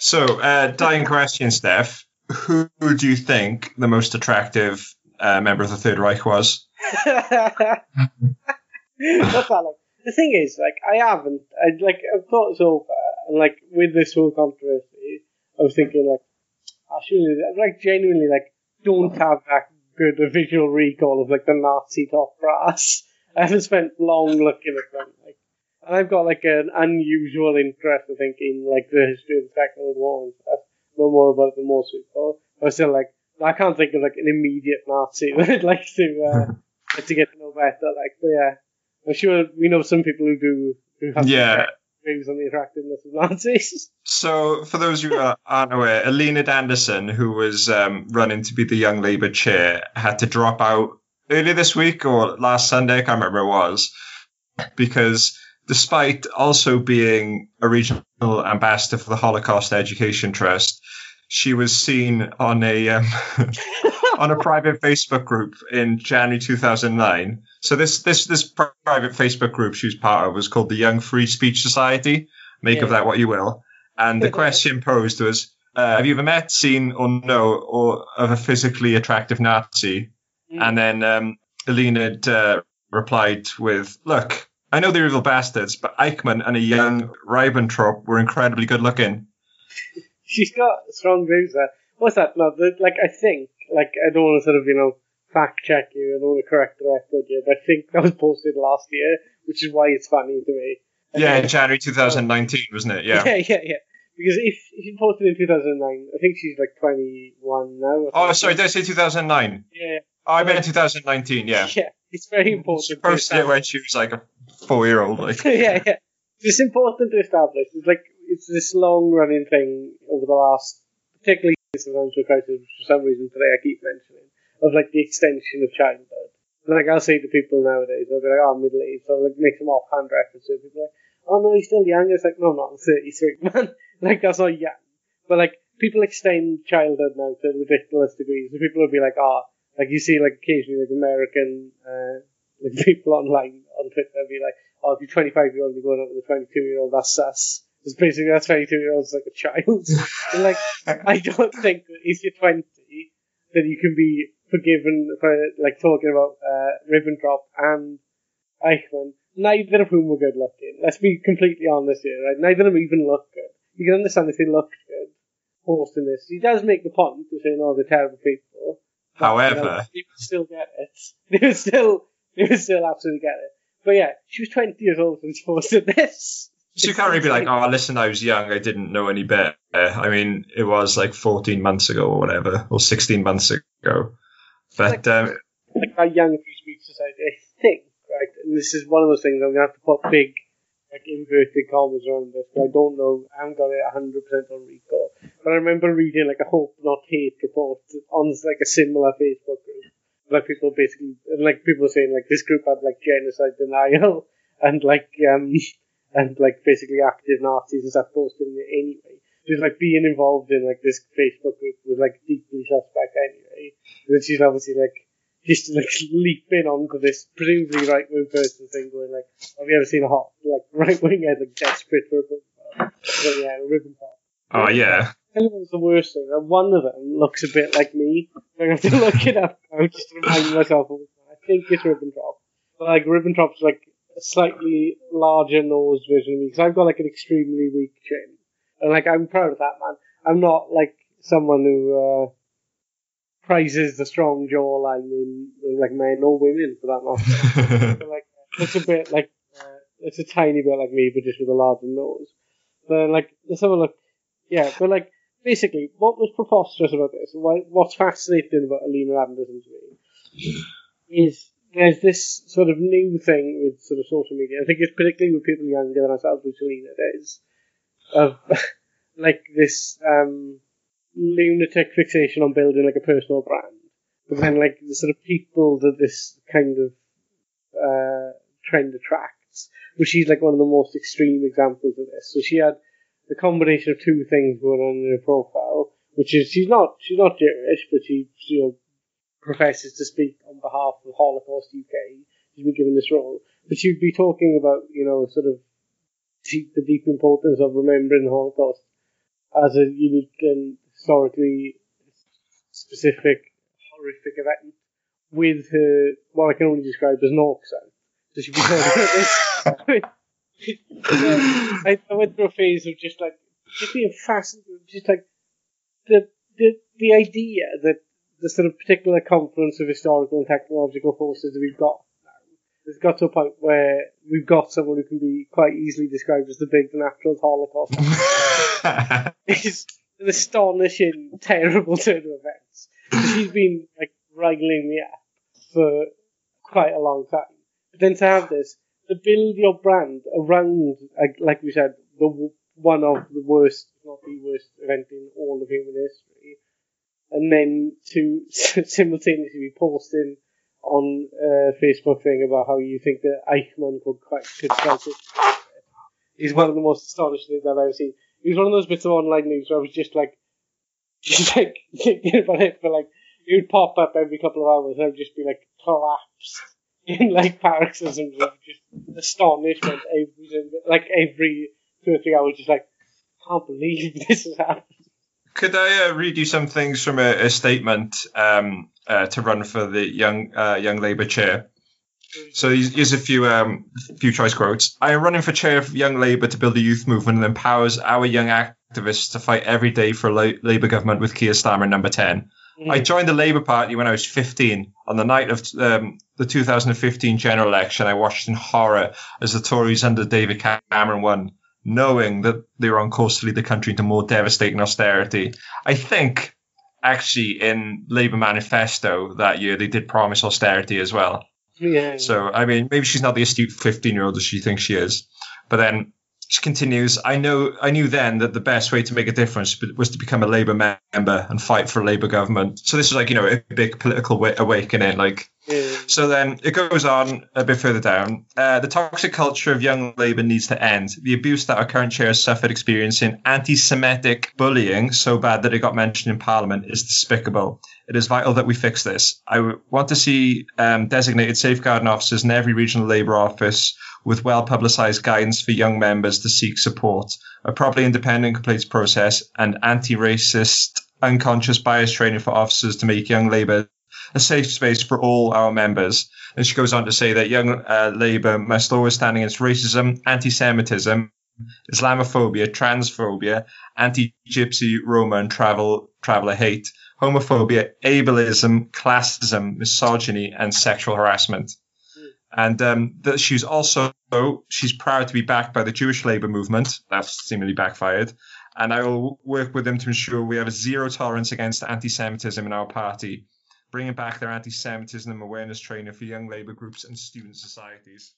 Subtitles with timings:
[0.00, 2.06] So, uh, dying question, Steph.
[2.32, 6.66] Who do you think the most attractive uh, member of the Third Reich was?
[10.02, 11.42] The thing is, like, I haven't.
[11.52, 12.86] I like, I've thought this over,
[13.28, 15.24] and like, with this whole controversy,
[15.58, 16.24] I was thinking like,
[16.90, 17.20] I should
[17.58, 22.40] like genuinely like, don't have that good a visual recall of like the Nazi top
[22.40, 23.02] brass.
[23.36, 25.12] I haven't spent long looking at them.
[25.24, 25.36] Like,
[25.86, 29.54] and I've got like an unusual interest, I think, in like the history of the
[29.54, 30.60] Second World War and stuff.
[30.98, 32.38] Know more about it than most people.
[32.60, 33.06] But still, like,
[33.42, 37.32] I can't think of like an immediate Nazi that I'd like to uh, to get
[37.32, 37.92] to know better.
[37.96, 38.54] Like, but yeah,
[39.08, 41.66] I'm sure we know some people who do who have Yeah.
[42.04, 43.90] views on the attractiveness of Nazis.
[44.04, 45.14] So, for those who
[45.46, 50.18] aren't aware, Alina Anderson, who was um, running to be the Young Labour chair, had
[50.20, 50.98] to drop out
[51.30, 52.98] earlier this week or last Sunday.
[52.98, 53.92] I can't remember it was
[54.76, 55.38] because
[55.70, 58.02] despite also being a regional
[58.44, 60.82] ambassador for the Holocaust Education Trust,
[61.28, 63.06] she was seen on a um,
[64.18, 67.44] on a private Facebook group in January 2009.
[67.60, 70.98] So this this this private Facebook group she was part of was called the Young
[70.98, 72.26] Free Speech Society.
[72.60, 73.62] Make of that what you will.
[73.96, 78.32] And the question posed was, uh, "Have you ever met, seen, or know or of
[78.32, 80.10] a physically attractive Nazi?"
[80.50, 81.36] And then um,
[81.68, 87.12] Alina uh, replied with, "Look, I know they're evil bastards, but Eichmann and a young
[87.26, 89.26] Ribbentrop were incredibly good looking."
[90.24, 91.70] She's got strong views there.
[91.98, 92.36] What's that?
[92.36, 94.96] No, the, like I think, like I don't want to sort of you know
[95.32, 96.16] fact check you.
[96.16, 98.86] I don't want to correct the record here, but I think that was posted last
[98.90, 100.76] year, which is why it's funny to me.
[101.14, 103.04] Yeah, in January 2019, wasn't it?
[103.04, 103.24] Yeah.
[103.26, 103.82] yeah, yeah, yeah.
[104.16, 108.10] Because if, if she posted in 2009, I think she's like 21 now.
[108.12, 109.64] Oh, sorry, did I say 2009?
[109.72, 111.48] Yeah, Oh, I meant 2019.
[111.48, 111.68] Yeah.
[111.76, 111.88] yeah.
[112.12, 112.86] It's very important.
[112.88, 114.22] to posted it when she was like a
[114.70, 115.18] four-year-old.
[115.18, 115.42] Like.
[115.44, 115.98] yeah, yeah.
[116.40, 117.68] It's important to establish.
[117.74, 120.80] It's like it's this long running thing over the last,
[121.18, 124.30] particularly since the financial crisis, which for some reason today I keep mentioning,
[124.62, 126.30] of like the extension of childhood.
[126.64, 129.20] And like I'll say to people nowadays, they'll be like, "Oh, I'm middle aged," so
[129.20, 130.64] like make some offhand references.
[130.64, 130.96] People are like,
[131.28, 132.72] "Oh no, he's still young." It's like, no, I'm not.
[132.72, 133.74] I'm 33, man.
[134.00, 134.80] like that's not young.
[135.28, 138.48] But like people extend childhood now to ridiculous degrees.
[138.54, 139.44] So people will be like, "Oh,"
[139.76, 142.24] like you see like occasionally like American uh,
[142.62, 146.00] like people online on Twitter be like, "Oh, if you're 25 year old, you're going
[146.00, 146.92] out with a 22 year old.
[146.92, 149.88] That's sus." It's basically that 22 year old's like a child.
[150.34, 152.62] And, like I don't think that if you're 20
[153.52, 157.98] that you can be forgiven for like talking about uh, Ribbentrop and
[158.62, 160.78] Eichmann, neither of whom were good looking.
[160.82, 162.38] Let's be completely honest here, right?
[162.38, 163.50] Neither of them even look good.
[163.74, 165.10] You can understand if they looked good
[165.64, 166.26] posting this.
[166.28, 168.80] He does make the point of saying, "Oh, they're terrible people."
[169.18, 170.98] But, you know, However, they would still get it.
[171.30, 172.04] They would still,
[172.36, 173.52] they was still absolutely get it.
[173.84, 176.50] But yeah, she was 20 years old when she posted this.
[176.76, 178.52] so you can't really be like, "Oh, listen, I was young.
[178.52, 182.66] I didn't know any better." I mean, it was like 14 months ago or whatever,
[182.70, 184.12] or 16 months ago.
[184.76, 185.36] But um,
[185.74, 189.22] like our young free speech society, I think, right, and this is one of those
[189.22, 190.34] things I'm gonna have to put big,
[190.92, 194.50] like inverted commas around this, but I don't know, I haven't got it 100 percent
[194.52, 195.10] on recall.
[195.42, 197.80] But I remember reading like a hope not hate report
[198.12, 199.64] on like a similar Facebook
[200.30, 204.26] like people basically, like people saying like this group had like genocide denial
[204.62, 205.52] and like um
[206.14, 209.16] and like basically active Nazis and stuff posted in it anyway.
[209.46, 213.72] Just like being involved in like this Facebook group was like deeply suspect anyway.
[214.06, 214.94] And then she's obviously like
[215.46, 219.24] just like leaping onto this presumably right wing person thing, going like,
[219.58, 222.92] "Have you ever seen a hot like right wing head like desperate for a Ribbentrop?"
[223.02, 224.16] So, yeah, a Ribbentrop.
[224.52, 226.28] oh yeah, What's the worst thing?
[226.28, 228.28] One of them looks a bit like me.
[228.60, 231.08] I have to look it up now just to remind myself of it.
[231.30, 232.34] I think it's Ribbentrop.
[232.78, 233.80] But like Ribbentrop's like
[234.16, 238.36] a slightly larger nose version of me because I've got like an extremely weak chin,
[238.80, 239.96] and like I'm proud of that man.
[240.26, 246.76] I'm not like someone who uh, prizes the strong jawline in like men or women
[246.80, 248.04] for that matter.
[248.10, 248.26] Like
[248.58, 249.30] it's a bit like
[249.60, 252.28] uh, it's a tiny bit like me, but just with a larger nose.
[252.88, 253.94] But like let's have a look.
[254.50, 255.10] Yeah, but like
[255.44, 257.30] basically, what was preposterous about this?
[257.34, 260.64] Why, what's fascinating about Alina Anderson to me
[261.08, 264.58] is there's this sort of new thing with sort of social media.
[264.62, 267.40] I think it's particularly with people younger than ourselves, which Alina does,
[268.14, 268.38] of
[269.16, 270.58] like this um,
[271.16, 273.76] lunatic fixation on building like a personal brand.
[274.28, 276.92] But then like the sort of people that this kind of
[277.74, 278.32] uh,
[278.64, 282.32] trend attracts, which she's like one of the most extreme examples of this.
[282.32, 282.76] So she had
[283.30, 287.16] the combination of two things going on in her profile, which is she's not she's
[287.16, 288.76] not Jewish, but she you know
[289.40, 292.26] professes to speak on behalf of Holocaust UK.
[292.52, 293.38] She's been given this role,
[293.68, 295.60] but she'd be talking about you know sort of
[296.44, 298.82] deep, the deep importance of remembering the Holocaust
[299.54, 301.76] as a unique and historically
[302.72, 303.54] specific
[303.94, 304.74] horrific event
[305.30, 307.92] with her what I can only describe as an accent.
[308.34, 309.02] So she'd be talking
[309.86, 310.02] like this.
[311.04, 313.38] I, I went through a phase of just like
[313.78, 315.26] just being fascinated, just like
[316.06, 316.28] the
[316.58, 317.96] the the idea that
[318.40, 322.00] the sort of particular confluence of historical and technological forces that we've got
[322.86, 326.48] has got to a point where we've got someone who can be quite easily described
[326.48, 327.94] as the big natural holocaust.
[329.46, 329.86] it's
[330.18, 332.88] an astonishing, terrible turn of events.
[333.34, 335.20] She's been like wrangling me up
[335.72, 336.06] for
[336.64, 337.42] quite a long time.
[337.92, 338.76] But then to have this,
[339.10, 344.18] to build your brand around, like, like we said, the one of the worst, not
[344.24, 346.56] the worst event in all of human history,
[347.30, 350.36] and then to simultaneously be posting
[350.82, 354.16] on a Facebook thing about how you think that Eichmann could
[354.60, 355.14] could quite it.
[356.38, 358.14] Is one of the most astonishing things I've ever seen.
[358.42, 360.38] It was one of those bits of online news where I was just like,
[361.22, 363.08] just like thinking about it for like,
[363.46, 366.62] it would pop up every couple of hours and I would just be like collapsed
[367.06, 368.52] in like paroxysms of
[369.16, 371.70] astonishment every like every
[372.04, 372.86] two or three hours, just like,
[373.48, 374.84] can't believe this has happened.
[375.54, 379.64] Could I uh, read you some things from a, a statement um, uh, to run
[379.64, 381.70] for the young uh, young Labour chair?
[382.52, 383.86] So here's, a few um,
[384.18, 384.96] few choice quotes.
[385.00, 387.98] I am running for chair of Young Labour to build a youth movement that empowers
[387.98, 391.88] our young activists to fight every day for a La- Labour government with Keir Starmer
[391.88, 392.48] number 10.
[392.88, 394.92] I joined the Labour Party when I was 15.
[395.06, 399.60] On the night of um, the 2015 general election, I watched in horror as the
[399.60, 401.50] Tories under David Cameron won,
[401.84, 405.52] knowing that they were on course to lead the country into more devastating austerity.
[405.84, 406.56] I think,
[407.02, 411.44] actually, in Labour manifesto that year, they did promise austerity as well.
[411.76, 412.16] Yeah.
[412.16, 414.94] So, I mean, maybe she's not the astute 15 year old that she thinks she
[414.94, 415.28] is.
[415.68, 416.14] But then
[416.48, 419.78] she continues, I know, I knew then that the best way to make a difference
[419.94, 422.78] was to become a Labour member and fight for a Labour government.
[422.78, 425.18] So this is like, you know, a big political awakening.
[425.18, 425.50] Like.
[426.06, 428.46] So then it goes on a bit further down.
[428.56, 431.10] Uh, the toxic culture of young Labour needs to end.
[431.22, 435.74] The abuse that our current chair has suffered experiencing anti Semitic bullying, so bad that
[435.74, 437.80] it got mentioned in Parliament, is despicable.
[438.08, 439.40] It is vital that we fix this.
[439.46, 444.64] I want to see um, designated safeguarding officers in every regional Labour office with well
[444.64, 447.32] publicised guidance for young members to seek support,
[447.64, 453.28] a properly independent complaints process, and anti racist, unconscious bias training for officers to make
[453.28, 453.88] young Labour
[454.34, 456.30] a safe space for all our members.
[456.56, 460.20] And she goes on to say that young uh, Labour must always stand against racism,
[460.26, 461.32] anti Semitism,
[461.92, 463.66] Islamophobia, transphobia,
[463.96, 466.90] anti Gypsy, Roma, and travel traveller hate,
[467.20, 471.72] homophobia, ableism, classism, misogyny, and sexual harassment.
[472.52, 474.12] And um, that she's also
[474.68, 476.98] she's proud to be backed by the Jewish Labour movement.
[477.08, 478.32] That's seemingly backfired.
[478.76, 482.64] And I will work with them to ensure we have a zero tolerance against anti-Semitism
[482.64, 483.46] in our party,
[483.90, 488.32] bringing back their anti-Semitism awareness training for young Labour groups and student societies.